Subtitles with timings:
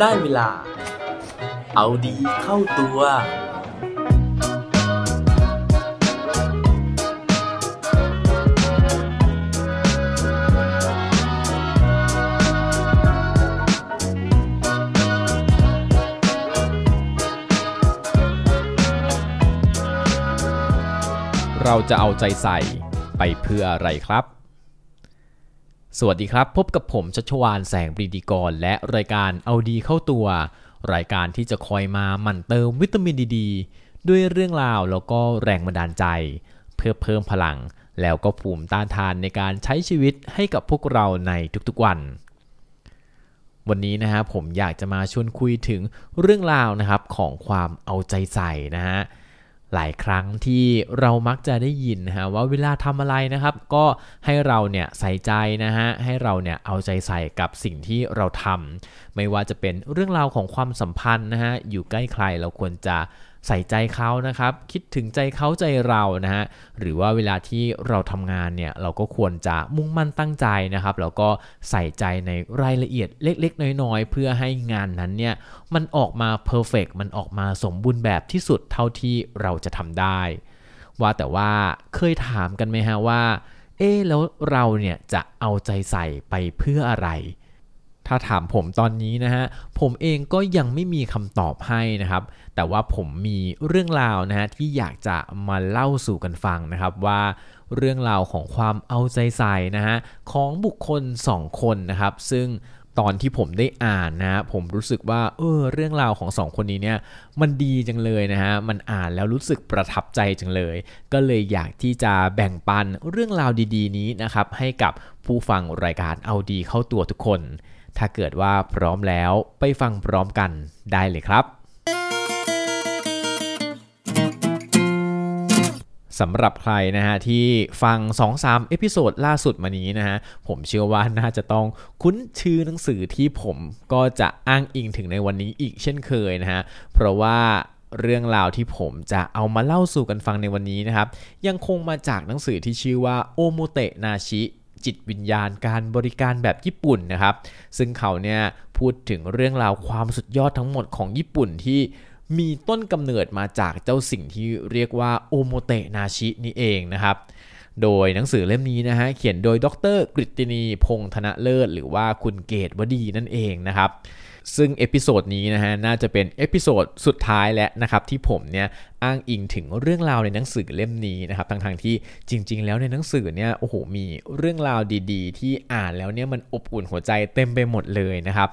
[0.00, 0.48] ได้เวลา
[1.76, 2.98] เอาดีเข้าตัว
[21.64, 22.58] เราจะเอาใจใส่
[23.18, 24.39] ไปเพื่ออะไรครับ
[25.98, 30.26] สวัสดีครับ พบกับผมชัชวานแสงปรีดีกร และรายการเอาดีเข้าตัว
[30.92, 33.38] รายการที่จะคอยมาหมั่นเติมวิตามินดีด
[34.08, 36.04] ด้วยเรื่องราวแล้วก็แรงบันดาลใจ
[36.76, 37.58] เพื่อเพิ่มพลัง
[38.00, 41.32] แล้วก็ภูมิต้านทานในการใช้ชีวิตให้กับพวกเราใน
[41.68, 41.98] ทุกๆวัน
[43.68, 45.80] วันนี้นะฮะผมอยากจะมาชวนคุยถึง
[46.20, 49.00] เรื่องราวนะครับของความเอาใจใส่นะฮะ
[49.74, 50.64] หลายครั้งที่
[51.00, 53.84] เรามักจะได้ยินนะฮะว่าเวลาทำอะไรนะครับ ก็
[54.26, 55.32] ให้เราเนี่ยใส่ใจ
[55.64, 62.96] นะฮะให้เราเนี่ยเอาใจใส่กับสิ่งที่เราทำไม่ว่าจะเป็นเรื่องราวของความสัมพันธ์นะฮะอยู่ใกล้ใครเราควรจะ
[63.46, 66.44] ใส่ใจเขานะครับ คิดถึงใจเขาใจเรานะฮะ
[66.78, 71.28] หรือว่าเวลาที่เราทำงานเนี่ยเราก็ควรจะมุ่งมั่นตั้งใจนะครับแล้วก็
[71.70, 72.30] ใส่ใจใน
[72.62, 75.34] รายละเอียดเล็ก ๆ น้อยๆ เพื่อให้งานนั้นเนี่ย
[75.74, 80.20] มันออกมาเพอร์เฟกมันออกมาสมบูรณ์แบบที่สุดเท่าที่เราจะทำได้
[81.00, 81.50] ว่าแต่ว่า
[81.96, 83.22] เคยถามกันไหมฮะว่า
[83.78, 87.08] เอ๊แล้วเราเนี่ยจะเอาใจใส่ไปเพื่ออะไร
[88.12, 89.44] ถ้าถามผมตอนนี้นะฮะ
[89.80, 92.22] ผมเองก็ยังไม่มีคำตอบให้นะครับ
[92.54, 95.16] แต่ว่าผมมีเรื่องราวนะฮะที่อยากจะ
[95.48, 97.20] มาเล่าสู่กันฟังนะครับว่า
[97.76, 99.96] เรื่องราวของความเอาใจใส่นะฮะ
[100.32, 101.02] ของบุคคล
[101.32, 102.48] 2 คนนะครับ ซึ่ง
[102.98, 106.98] ตอนที่ผมได้อ่านนะฮะผมรู้สึกว่าเออเรื่องราวของสองคนนี้เนี่ย
[107.40, 110.76] มันดีจังเลยนะฮะมันอ่านแล้วรู้สึกประทับใจจังเลย
[111.12, 114.92] ก็เลยอยากที่จะแบ่งปันเรื่องราวดี ๆ นี้นะครับให้กับ
[115.24, 117.40] ผู้ฟังรายการเอาดีเข้าตัวทุกคน
[117.98, 120.50] ถ้าเกิดว่าพร้อมแล้วไปฟังพร้อมกัน
[120.92, 121.44] ได้เลยครับ
[126.20, 127.46] สำหรับใครนะฮะที่
[127.82, 127.98] ฟัง
[128.34, 130.16] 2-3 episode ล่าสุดมานี้นะฮะ
[130.48, 131.66] ผมเชื่อว่าน่าจะต้อง
[132.02, 133.56] คุ้นชื่อหนังสือที่ผม
[133.92, 136.62] ก็จะอ้างอิงถึงในวันนี้อีกเช่นเคยนะฮะ
[136.94, 137.38] เพราะว่า
[138.00, 141.08] เรื่องราวที่ผมจะเอามาเล่าสู่กันฟังในวันนี้นะครับ
[141.46, 144.42] ยังคงมาจากหนังสือที่ชื่อว่าโอโมเตะนาชิ
[144.84, 147.34] จิตวิญญาณการบริการแบบญี่ปุ่นนะครับ
[147.78, 148.40] ซึ่งเขาเนี่ย
[148.78, 151.80] พูดถึงเรื่องราวความสุดยอดทั้งหมดของญี่ปุ่นที่
[152.38, 157.16] มีต้นกำเนิดมาจากเจ้าสิ่งที่เรียกว่าโอโมเตนาชินี่เองนะครับ
[157.82, 163.90] โดยหนังสือเล่มนี้นะฮะเขียนโดยดร.กฤตินีพงษ์ธนเลิศ หรือว่าคุณเกตุวดีนั่นเองนะครับ
[164.56, 168.68] ซึ่ง episode นี้นะฮะน่าจะเป็น episode สุดท้ายแล้วนะครับที่ผมเนี่ย
[169.04, 171.94] อ้างอิงถึงเรื่องราวในหนังสือเล่มนี้นะครับทั้งๆ ที่
[172.30, 174.04] จริง ๆ แล้วในหนังสือเนี่ยโอ้โหมี
[174.36, 174.80] เรื่องราว
[175.12, 178.50] ดี ๆ ที่อ่านแล้วเนี่ยมันอบอุ่นหัวใจเต็มไปหมดเลยนะครับ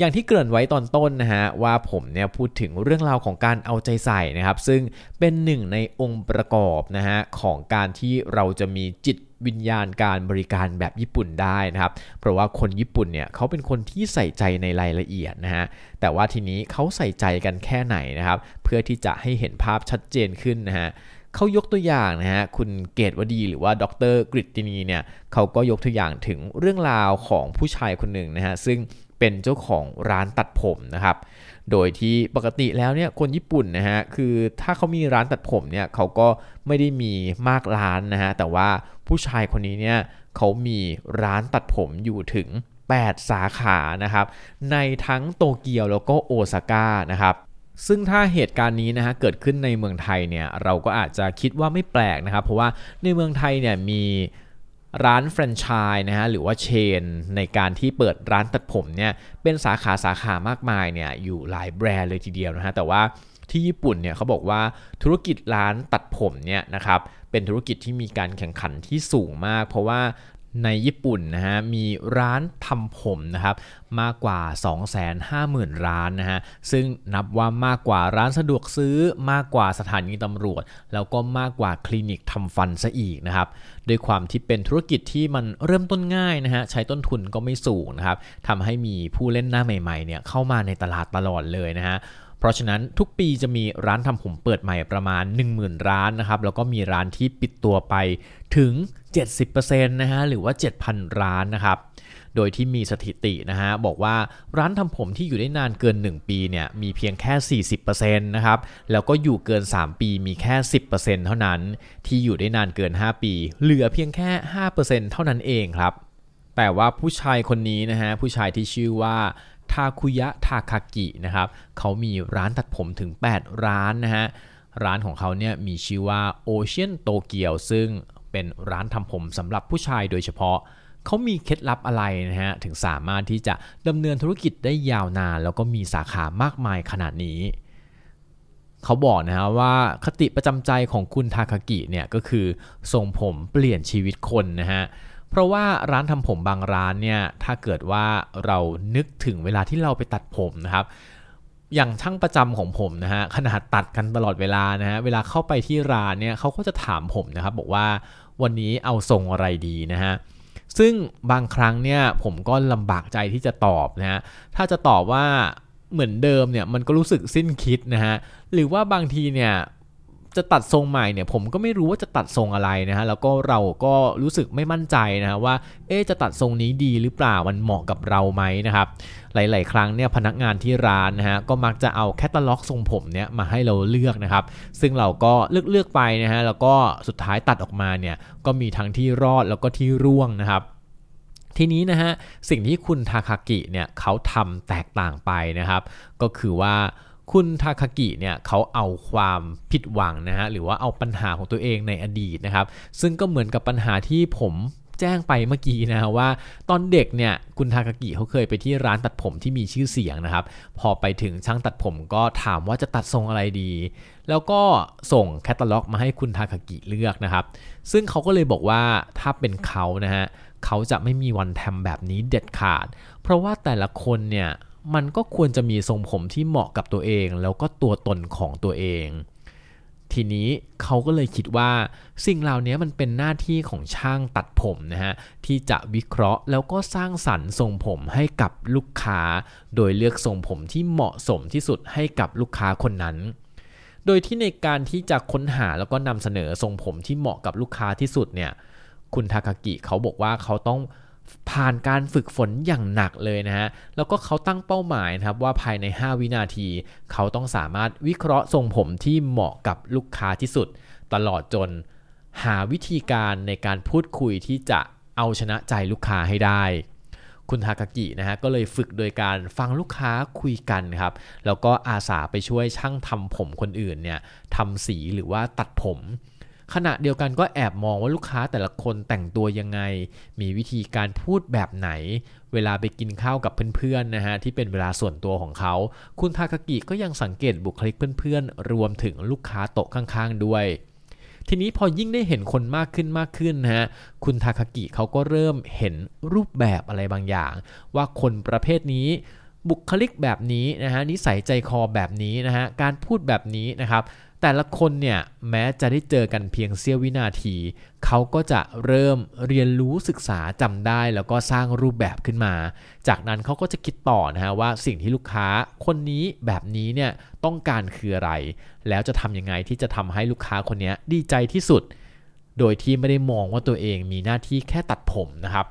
[0.00, 4.80] อย่างที่เกริ่นไว้ตอนต้นนะฮะว่าผมเนี่ยพูดถึงเรื่องราวของการเอาใจใส่นะครับ ซึ่ง
[5.18, 9.16] เป็นหนึ่งในองค์ประกอบนะฮะของการที่เราจะมีจิต
[9.46, 15.64] วิญญาณการบริการแบบญี่ปุ่นได้นะครับ เพราะว่าคนญี่ปุ่นเนี่ยเขาเป็นคนที่ใส่ใจในรายละเอียดนะฮะ
[16.00, 20.88] แต่ว่าทีนี้เขาใส่ใจกันแค่ไหนนะครับ เพื่อที่จะให้เห็นภาพชัดเจนขึ้นนะฮะ
[21.34, 28.78] เขายกตัวอย่างนะฮะคุณเกตวดีหรือว่าดรกฤตินีเนี่ยเขาก็ยกตัวอย่างถึงเรื่องราวของผู้ชายคนหนึ่งนะฮะซึ่ง
[29.20, 31.16] เป็นเจ้าของร้านตัดผมนะครับ
[31.70, 36.28] โดยที่ปกติแล้วเนี่ยคนญี่ปุ่นนะฮะคือถ้าเขามีร้านตัดผมเนี่ยเขาก็
[36.66, 37.12] ไม่ได้มี
[37.48, 38.68] มากร้านนะฮะแต่ว่า
[39.06, 39.98] ผู้ชายคนนี้เนี่ย
[40.36, 40.78] เขามี
[41.22, 42.48] ร้านตัดผมอยู่ถึง
[42.88, 44.26] 8 สาขานะครับ
[44.70, 44.76] ใน
[45.06, 47.34] ทั้งโตเกียวแล้วก็โอซาก้านะครับ
[47.86, 52.68] ซึ่งถ้าเหตุการณ์นี้นะฮะเกิดขึ้นในเมืองไทยเนี่ยเราก็อาจจะคิดว่าไม่แปลกนะครับ เพราะว่า
[53.02, 54.02] ในเมืองไทยเนี่ยมี
[55.04, 56.68] ร้านแฟรนไชส์นะฮะหรือว่าเช
[57.00, 57.02] น
[57.36, 59.12] ในการที่เปิดร้านตัดผมเนี่ย
[59.42, 63.02] เป็นสาขาสาขามากมายเนี่ยอยู่หลายแบรนด์เลยทีเดียวนะฮะแต่ว่า
[63.50, 64.60] ที่ญี่ปุ่นเนี่ยเขาบอกว่า
[65.02, 70.00] ธุรกิจร้านตัดผมเนี่ยนะครับเป็นธุรกิจที่มีการแข่งขันที่สูงมาก เพราะว่า
[70.64, 71.84] ในญี่ปุ่นนะฮะมี
[72.18, 73.56] ร้านทำผมนะครับ
[74.00, 74.40] มากกว่า
[75.12, 78.96] 250,000 ร้านนะฮะซึ่งนับว่ามากกว่าร้านสะดวกซื้อ
[79.30, 80.62] มากกว่าสถานีตำรวจ
[80.92, 83.48] แล้วก็มากกว่าคลินิกทำฟันซะอีกนะครับ
[83.88, 88.18] ด้วยความที่เป็นธุรกิจที่มันเริ่มต้นง่ายนะฮะใช้ต้นทุนก็ไม่สูงนะครับ
[88.48, 91.98] ทำให้มีผู้เล่นหน้าใหม่ๆเนี่ยเข้ามาในตลาดตลอดเลยนะฮะ
[92.40, 95.24] เพราะฉะนั้นทุกปีจะมีร้านทำผมเปิดใหม่ประมาณ
[95.56, 97.94] 10,000 ร้านนะครับ แล้วก็มีร้านที่ปิดตัวไป
[98.56, 98.72] ถึง
[99.34, 100.52] 70%นะฮะหรือว่า
[100.86, 101.78] 7,000 ร้านนะครับ
[102.36, 104.16] โดยที่มีสถิตินะฮะบอกว่า
[104.58, 108.58] ร้านทำผมที่อยู่ได้นานเกิน 1 ปีเนี่ยมีเพียงแค่ 40%นะครับ
[108.90, 110.54] แล้วก็อยู่เกิน 3 ปีมีแค่
[110.94, 111.60] 10%เท่านั้น
[112.06, 113.32] ที่อยู่ได้นานเกิน 5 ปี
[113.62, 114.30] เหลือเพียงแค่
[114.70, 115.92] 5%เท่านั้นเองครับ
[116.56, 119.16] แต่ว่าผู้ชายคนนี้นะฮะผู้ชายที่ชื่อว่า
[119.72, 124.26] ทาคุยะทาคากินะครับเขามีร้านตัดผมถึง 8 ร้านนะฮะ
[124.84, 127.88] ร้านของเขาเนี่ยมีชื่อว่า Ocean Tokyo ซึ่ง
[128.32, 130.58] เป็นร้านทำผมสำหรับผู้ชายโดยเฉพาะ
[131.06, 133.54] เขามีเคล็ดลับอะไรนะฮะถึงสามารถที่จะ
[133.88, 137.40] ดำเนินธุรกิจได้ยาวนาน แล้วก็มีสาขามากมายขนาดนี้
[138.84, 139.74] เขาบอกนะฮะว่า
[140.04, 142.46] คติประจำใจของคุณทาคากิเนี่ยก็คือ
[142.92, 144.82] ทรงผมเปลี่ยนชีวิตคนนะฮะ
[145.30, 148.04] เพราะว่าร้านทำผมบางร้านเนี่ยถ้าเกิดว่า
[148.46, 148.58] เรา
[148.96, 150.86] นึกถึงเวลาที่เราไปตัดผมนะครับ
[151.74, 157.86] อย่างช่างประจำของผมนะฮะขนาดตัดกันตลอดเวลานะฮะเวลาเข้าไปที่ร้านเนี่ยเขาก็จะถามผมนะครับบอกว่า
[158.42, 160.12] วันนี้เอาทรงอะไรดีนะฮะ
[160.78, 160.92] ซึ่ง
[161.30, 164.20] บางครั้งเนี่ยผมก็ลำบากใจที่จะตอบนะฮะ
[164.56, 165.26] ถ้าจะตอบว่า
[165.92, 168.14] เหมือนเดิมเนี่ยมันก็รู้สึกสิ้นคิดนะฮะ
[168.52, 169.52] หรือว่าบางทีเนี่ย
[170.36, 175.54] จะตัดทรงใหม่เนี่ยผมก็ไม่รู้ว่าจะตัดทรงอะไรนะฮะแล้วก็เราก็รู้สึกไม่มั่นใจนะฮะว่า
[175.88, 178.86] เอ๊จะตัดทรงนี้ดีหรือเปล่ามันเหมาะกับเราไหมนะครับ
[179.34, 184.44] หลาย ๆ ครั้งเนี่ยพนักงานที่ร้านนะฮะก็มักจะเอาแคตตาล็อกทรงผมเนี่ยมาให้เราเลือกนะครับ
[184.80, 186.74] ซึ่งเราก็เลือกเลือกไปนะฮะแล้วก็
[187.08, 188.16] สุดท้ายตัดออกมาเนี่ย
[188.46, 190.62] ก็มีทั้งที่รอดแล้วก็ที่ร่วงนะครับ
[191.58, 192.10] ทีนี้นะฮะ
[192.50, 195.82] สิ่งที่คุณทาคากิเนี่ยเขาทำแตกต่างไปนะครับ
[196.22, 196.74] ก็คือว่า
[197.32, 199.40] คุณทาคากิเนี่ยเขาเอาความ
[199.72, 202.66] ผิดหวังนะฮะหรือว่าเอาปัญหาของตัวเองในอดีตนะครับ
[203.00, 204.54] ซึ่งก็เหมือนกับปัญหาที่ผม
[205.00, 206.28] แจ้งไปเมื่อกี้นะว่า
[206.70, 210.44] ตอนเด็กเนี่ยคุณทาคากิเขาเคยไปที่ร้านตัดผมที่มีชื่อเสียงนะครับ
[210.78, 213.72] พอไปถึงช่างตัดผมก็ถามว่าจะตัดทรงอะไรดี
[214.28, 214.60] แล้วก็
[215.12, 217.44] ส่งแคตตาล็อกมาให้คุณทาคากิเลือกนะครับ
[217.92, 218.82] ซึ่งเขาก็เลยบอกว่า
[219.18, 220.24] ถ้าเป็นเขานะฮะ
[220.64, 222.86] เขาจะไม่มีวันทำแบบนี้เด็ดขาด
[223.22, 224.50] เพราะว่าแต่ละคนเนี่ย
[224.94, 229.08] มันก็ควรจะมีทรงผมที่เหมาะกับตัวเอง แล้วก็ตัวตนของตัวเอง
[230.12, 230.48] ทีนี้
[230.82, 231.70] เขาก็เลยคิดว่า
[232.26, 235.14] สิ่งเหล่านี้มันเป็นหน้าที่ของช่างตัดผมนะฮะ
[235.46, 239.20] ที่จะวิเคราะห์แล้วก็สร้างสรรค์ทรงผมให้กับลูกค้า
[239.76, 243.16] โดยเลือกทรงผมที่เหมาะสมที่สุดให้กับลูกค้าคนนั้น
[244.06, 248.50] โดยที่ในการที่จะค้นหาแล้วก็นำเสนอทรงผมที่เหมาะกับลูกค้าที่สุดเนี่ย
[249.14, 250.80] คุณทาคากิเขาบอกว่าเขาต้อง
[251.50, 256.68] ผ่านการฝึกฝนอย่างหนักเลยนะฮะ แล้วก็เขาตั้งเป้าหมายนะครับว่าภายใน 5 วินาที
[257.12, 260.68] เขาต้องสามารถวิเคราะห์ทรงผมที่เหมาะกับลูกค้าที่สุด
[261.14, 261.68] ตลอดจน
[262.44, 264.80] หาวิธีการในการพูดคุยที่จะ
[265.16, 266.64] เอาชนะใจลูกค้าให้ได้
[267.50, 271.14] คุณทากากินะฮะก็เลยฝึกโดยการฟังลูกค้าคุยกันครับ
[271.46, 274.20] แล้วก็อาสาไปช่วยช่างทำผมคนอื่นเนี่ย
[274.56, 275.98] ทำสีหรือว่าตัดผม
[276.74, 279.80] ขณะเดียวกันก็แอบมองว่าลูกค้าแต่ละคนแต่งตัวยังไง
[280.40, 281.90] มีวิธีการพูดแบบไหน
[282.52, 285.74] เวลาไปกินข้าวกับเพื่อนๆนะฮะที่เป็นเวลาส่วนตัวของเขา
[286.20, 290.66] คุณทาคากิก็ยังสังเกตบุคลิกเพื่อนๆ รวมถึงลูกค้าโต๊ะข้างๆ ด้วย
[291.48, 293.86] ทีนี้พอยิ่งได้เห็นคนมากขึ้นมากขึ้นนะฮะ
[294.24, 295.94] คุณทาคากิเขาก็เริ่มเห็น
[296.32, 297.52] รูปแบบอะไรบางอย่าง
[297.94, 299.08] ว่าคนประเภทนี้
[299.68, 304.02] บุคลิกแบบนี้นะฮะนิสัยใจคอแบบนี้นะฮะการพูดแบบนี้นะครับ
[304.40, 305.20] แต่ละคนเนี่ย
[305.50, 307.56] แม้จะได้เจอกันเพียงเสี้ยววินาที
[308.04, 312.54] เขาก็จะเริ่มเรียนรู้ศึกษาจำได้ แล้วก็สร้างรูปแบบขึ้นมา
[313.08, 315.46] จากนั้นเขาก็จะคิดต่อนะฮะว่าสิ่งที่ลูกค้า
[315.86, 317.10] คนนี้แบบนี้เนี่ย
[317.44, 318.32] ต้องการคืออะไร
[318.88, 321.82] แล้วจะทำยังไงที่จะทำให้ลูกค้าคนนี้ดีใจที่สุด
[322.58, 325.66] โดยที่ไม่ได้มองว่าตัวเองมีหน้าที่แค่ตัดผมนะครับ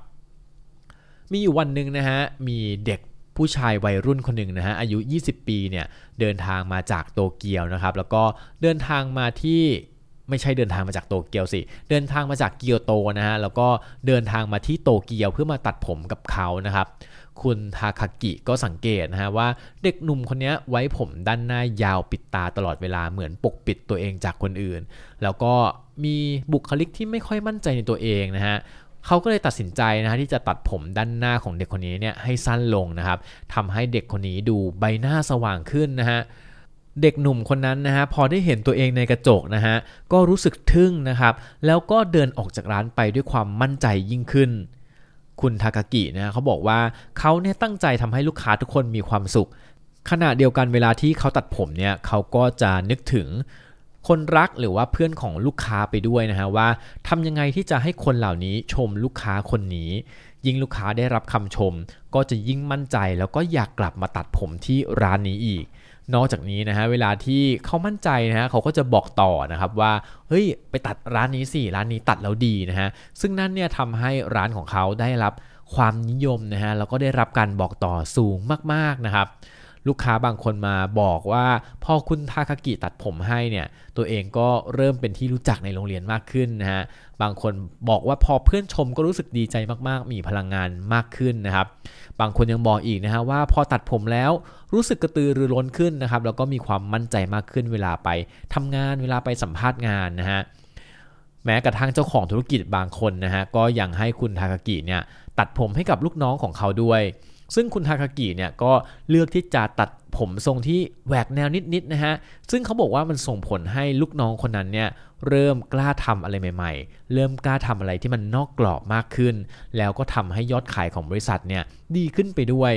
[1.31, 2.99] มีอยู่วันหนึ่งนะฮะ มีเด็ก
[3.39, 5.85] ผู้ชายวัยรุ่นคนหนึ่งนะฮะอายุ 20 ปีเนี่ย
[6.19, 8.23] เดินทางมาจากโตเกียวนะครับแล้วก็
[8.61, 9.63] เดินทางมาที่
[10.29, 13.67] ไม่ใช่เดินทางมาจากโตเกียวสิ เดินทางมาจากเกียวโตนะฮะ แล้วก็
[14.07, 16.87] เดินทางมาที่โตเกียวเพื่อมาตัดผมกับเขานะครับ
[17.41, 19.47] คุณทาคากิก็สังเกตนะฮะว่า
[19.83, 24.81] เด็กหนุ่มคนนี้ไว้ผมด้านหน้ายาวปิดตาตลอดเวลาเหมือนปกปิดตัวเองจากคนอื่น
[25.23, 25.53] แล้วก็
[26.03, 26.15] มี
[26.53, 28.57] บุคลิกที่ไม่ค่อยมั่นใจในตัวเองนะฮะ
[29.05, 33.19] เขาก็เลยตัดสินใจนะฮะที่จะตัดผมด้านหน้าของเด็กคนนี้เนี่ยให้สั้นลงนะครับ
[33.53, 36.19] ทำให้เด็กคนนี้ดูใบหน้าสว่างขึ้นนะฮะ
[37.01, 39.75] เด็กหนุ่มคนนั้นนะฮะพอได้เห็นตัวเองในกระจกนะฮะ
[40.11, 41.33] ก็รู้สึกทึ่งนะครับ
[41.65, 44.51] แล้วก็เดินออกจากร้านไปด้วยความมั่นใจยิ่งขึ้น
[45.41, 46.79] คุณทากากินะเขาบอกว่า
[47.19, 49.49] เขาเนี่ยตั้งใจทำให้ลูกค้าทุกคนมีความสุข
[50.09, 53.27] ขณะเดียวกันเวลาที่เขาตัดผมเนี่ยเขาก็จะนึกถึง
[54.07, 56.67] คนรักหรือว่าเพื่อนของลูกค้าไปด้วยนะฮะว่า
[57.07, 59.91] ทำยังไงที่จะให้คนเหล่านี้ชมลูกค้าคนนี้
[60.45, 61.73] ยิ่งลูกค้าได้รับคำชม
[62.15, 65.65] ก็จะยิ่งมั่นใจแล้วก็อยากกลับมาตัดผมที่ร้านนี้อีก
[66.13, 69.91] นอกจากนี้นะฮะเวลาที่เขามั่นใจนะฮะเขาก็จะบอกต่อนะครับว่า
[70.29, 72.89] เฮ้ยไปตัดร้านนี้สิร้านนี้ตัดแล้วดีนะฮะ
[73.21, 75.33] ซึ่งนั่นเนี่ยทำให้ร้านของเขาได้รับ
[75.75, 78.37] ความนิยมนะฮะแล้วก็ได้รับการบอกต่อสูง
[78.73, 79.27] มากๆนะครับ
[79.87, 81.45] ลูกค้าบางคนมาบอกว่า
[81.83, 83.67] พอคุณทาคากิตัดผมให้เนี่ย
[83.97, 86.83] ตัวเองก็เริ่มเป็นที่รู้จักในโรงเรียนมากขึ้นนะฮะ
[87.21, 87.53] บางคน
[87.89, 89.55] บอกว่าพอเพื่อนชมก็รู้สึกดีใจ
[89.87, 91.67] มากๆ มีพลังงานมากขึ้นนะครับ
[92.19, 94.31] บางคนยังบอกอีกนะฮะว่าพอตัดผมแล้ว
[94.73, 98.09] รู้สึกกระตือรือร้นขึ้นนะครับ แล้วก็มีความมั่นใจมากขึ้นเวลาไป
[98.53, 100.41] ทำงานเวลาไปสัมภาษณ์งานนะฮะ
[101.45, 105.01] แม้กระทั่งเจ้าของธุรกิจบางคนนะฮะก็ยังให้คุณทาคากิเนี่ย
[105.39, 107.01] ตัดผมให้กับลูกน้องของเขาด้วย
[107.55, 108.71] ซึ่งคุณทาคากิเนี่ยก็
[109.09, 112.13] เลือกที่จะตัดผมทรงที่แหวกแนวนิดๆนะฮะ
[112.51, 114.89] ซึ่งเขาบอกว่ามันส่งผลให้ลูกน้องคนนั้นเนี่ย
[115.27, 119.35] เริ่มกล้าทำอะไรใหม่ๆ เริ่มกล้าทำอะไรที่มันนอกกรอบมากขึ้น
[119.77, 121.63] แล้วก็ทำให้ยอดขายของบริษัทเนี่ย
[121.97, 122.73] ดีขึ้นไปด้วย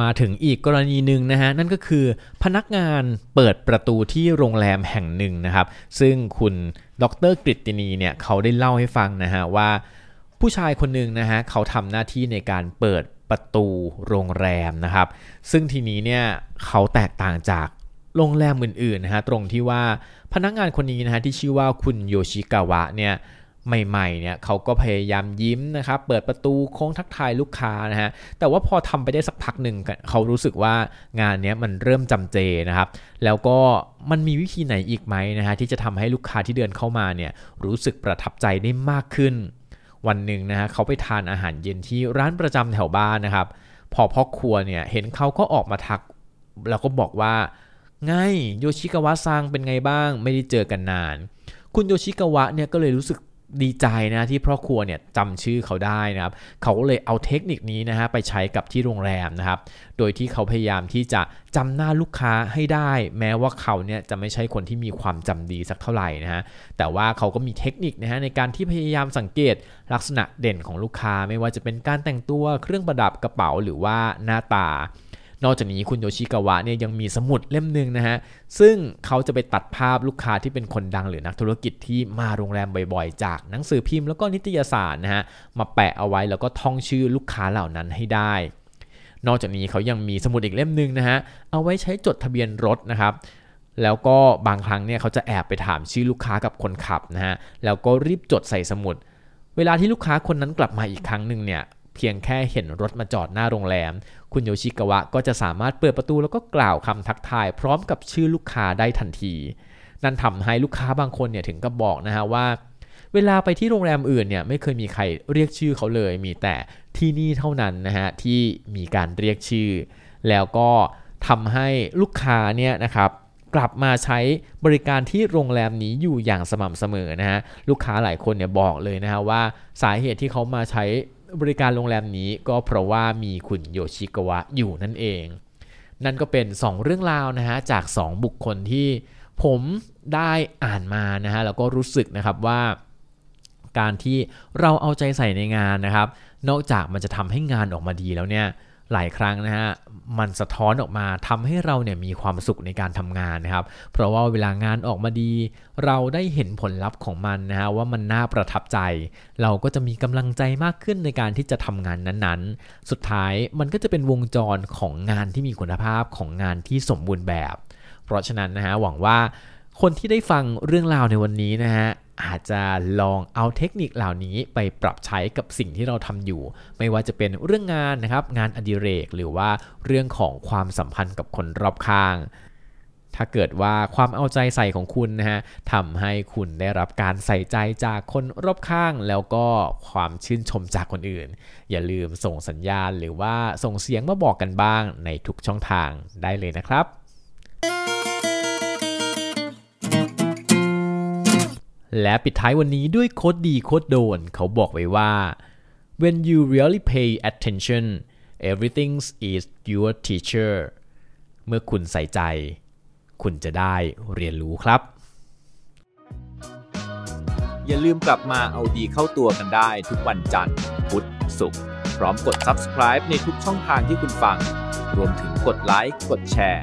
[0.00, 2.04] มาถึงอีกกรณีหนึ่งนะฮะนั่นก็คือ
[2.42, 3.02] พนักงาน
[3.34, 5.66] เปิดประตูที่โรงแรมแห่งหนึ่งนะครับ
[6.00, 6.54] ซึ่งคุณ
[7.02, 9.70] ดรกฤตินีเนี่ยเขาได้เล่าให้ฟังนะฮะว่า
[10.40, 13.66] ผู้ชายคนหนึ่งนะฮะเขาทำหน้าที่ในการเปิด ประตู
[14.08, 15.08] โรงแรมนะครับ
[15.50, 16.24] ซึ่งทีนี้เนี่ย
[16.66, 17.68] เขาแตกต่างจาก
[18.16, 19.82] โรงแรมอื่นๆนะฮะตรงที่ว่า
[20.34, 23.14] พนักงานคนนี้นะฮะที่ชื่อว่าคุณโยชิกาวะเนี่ย
[23.68, 29.76] ใหม่ๆเนี่ยเขาก็พยายามยิ้มนะครับเปิดประตูโค้งทักทายลูกค้านะฮะแต่ว่าพอทำไปได้สักพักหนึ่ง
[30.08, 30.74] เขารู้สึกว่า
[31.20, 32.88] งานนี้มันเริ่มจำเจนะครับ
[33.24, 33.58] แล้วก็
[34.10, 37.32] มันมีวิธีไหนอีกไหมนะฮะที่จะทำให้ลูกค้าที่เดินเข้ามาเนี่ย
[37.64, 39.34] รู้สึกประทับใจได้มากขึ้น
[40.06, 43.46] วันหนึ่งนะฮะเขาไปทานอาหารเย็นที่ร้านประจำแถวบ้านนะครับ
[43.94, 46.00] พอพ่อครัวเนี่ยเห็นเขาก็ออกมาทัก
[46.68, 47.34] แล้วก็บอกว่า
[48.06, 48.14] ไง
[48.60, 51.16] โยชิกาวะซังเป็นไงบ้างไม่ได้เจอกันนาน
[51.74, 53.18] คุณโยชิกาวะเนี่ยก็เลยรู้สึก
[53.62, 59.58] ดีใจนะที่พ่อครัวเนี่ยจำชื่อเขาได้นะครับ เขาก็เลยเอาเทคนิคนี้นะฮะไปใช้กับที่โรงแรมนะครับ
[59.98, 61.20] โดยที่เขาพยายามที่จะ
[61.56, 66.42] จำหน้าลูกค้าให้ได้ แม้ว่าเขาเนี่ยจะไม่ใช่คนที่มีความจำดีสักเท่าไหร่นะฮะ
[66.78, 69.54] แต่ว่าเขาก็มีเทคนิคนะฮะในการที่พยายามสังเกต
[69.92, 74.68] ลักษณะเด่นของลูกค้า ไม่ว่าจะเป็นการแต่งตัวเครื่องประดับกระเป๋าหรือว่าหน้าตา
[75.44, 78.16] นอกจากนี้คุณโยชิกาวะเนี่ยยังมีสมุดเล่มหนึ่งนะฮะ
[78.58, 78.76] ซึ่ง
[79.06, 85.22] เขาจะไปตัดภาพลูกค้าที่เป็นคนดังหรือนักธุรกิจที่มาโรงแรมบ่อยๆ จากหนังสือพิมพ์แล้วก็นิตยสารนะฮะ
[85.58, 88.34] มาแปะเอาไว้แล้วก็ท่องชื่อลูกค้าเหล่านั้นให้ได้
[89.26, 91.18] นอกจากนี้เขายังมีสมุดอีกเล่มหนึ่งนะฮะ
[91.50, 93.12] เอาไว้ใช้จดทะเบียนรถนะครับ
[93.82, 94.16] แล้วก็
[94.46, 98.96] บางครั้งเนี่ยเขาจะแอบไปถามชื่อลูกค้ากับคนขับนะฮะ แล้วก็รีบจดใส่สมุด
[99.56, 101.62] เวลาที่ลูกค้าคนนั้นกลับมาอีกครั้งหนึ่งเนี่ย
[101.94, 103.92] เพียงแค่เห็นรถมาจอดหน้าโรงแรม
[104.32, 109.34] คุณโยชิกาวะก็จะสามารถเปิดประตูแล้วก็กล่าวคำทักทาย พร้อมกับชื่อลูกค้าได้ทันที
[110.04, 112.46] นั่นทำให้ลูกค้าบางคนเนี่ยถึงกับบอกนะฮะว่า
[113.14, 116.56] เวลาไปที่โรงแรมอื่นเนี่ยไม่เคยมีใครเรียกชื่อเขาเลย มีแต่
[116.96, 118.40] ที่นี่เท่านั้นนะฮะที่
[118.76, 119.70] มีการเรียกชื่อ
[120.28, 120.70] แล้วก็
[121.26, 121.68] ทำให้
[122.00, 123.10] ลูกค้าเนี่ยนะครับ
[123.54, 124.18] กลับมาใช้
[124.64, 129.42] บริการที่โรงแรมนี้อยู่อย่างสม่ำเสมอนะฮะลูกค้าหลายคนเนี่ยบอกเลยนะฮะว่า
[129.82, 130.84] สาเหตุที่เขามาใช้
[131.40, 135.24] บริการโรงแรมนี้ก็เพราะว่ามีคุณโยชิกวะอยู่นั่นเอง
[136.04, 138.88] นั่นก็เป็น 2 เรื่องราวนะฮะจาก 2 บุคคลที่
[139.42, 139.60] ผม
[140.14, 140.32] ได้
[140.64, 142.60] อ่านมานะฮะแล้วก็รู้สึกนะครับว่า
[143.78, 144.18] การที่
[144.60, 146.08] เราเอาใจใส่ในงานนะครับ
[146.48, 148.46] นอกจากมันจะทำให้งานออกมาดีแล้วเนี่ย
[148.92, 149.68] หลายครั้งนะฮะ
[150.18, 155.32] มันสะท้อนออกมาทำให้เราเนี่ยมีความสุขในการทำงานนะครับ เพราะว่าเวลางานออกมาดี
[155.84, 158.78] เราได้เห็นผลลัพธ์ของมันนะฮะว่ามันน่าประทับใจ
[159.42, 167.54] เราก็จะมีกำลังใจมากขึ้นในการที่จะทำงานนั้นๆ สุดท้ายมันก็จะเป็นวงจรของงานที่มีคุณภาพของงานที่สมบูรณ์แบบ
[168.04, 169.18] เพราะฉะนั้นนะฮะหวังว่า
[169.80, 171.88] คนที่ได้ฟังเรื่องราวในวันนี้นะฮะ
[172.22, 172.62] อาจจะ
[173.00, 176.42] ลองเอาเทคนิคเหล่านี้ไปปรับใช้กับสิ่งที่เราทำอยู่
[176.78, 179.50] ไม่ว่าจะเป็นเรื่องงานนะครับงานอดิเรกหรือว่า
[179.86, 182.16] เรื่องของความสัมพันธ์กับคนรอบข้าง
[183.16, 185.40] ถ้าเกิดว่าความเอาใจใส่ของคุณนะฮะ
[185.72, 189.46] ทำให้คุณได้รับการใส่ใจจากคนรอบข้าง แล้วก็
[189.90, 191.28] ความชื่นชมจากคนอื่น
[191.70, 193.34] อย่าลืมส่งสัญญาณหรือว่า
[193.64, 195.90] ส่งเสียงมาบอกกันบ้างในทุกช่องทาง
[196.22, 196.86] ได้เลยนะครับ
[202.00, 205.12] และปิดท้ายวันนี้ด้วยโคดดีโคดโดน เขาบอกไว้ว่า
[206.02, 207.84] when you really pay attention
[208.50, 208.92] everything
[209.32, 210.54] is your teacher
[211.46, 212.20] เมื่อคุณใส่ใจ
[213.22, 213.74] คุณจะได้
[214.14, 214.80] เรียนรู้ครับ
[217.66, 220.56] อย่าลืมกลับมาเอาดีเข้าตัวกันได้ทุกวันจันทร์
[220.88, 221.06] พุธ
[221.38, 221.62] ศุกร์
[221.98, 224.38] พร้อมกด subscribe ในทุกช่องทางที่คุณฟัง
[224.96, 226.62] รวมถึงกดไลค์กดแชร์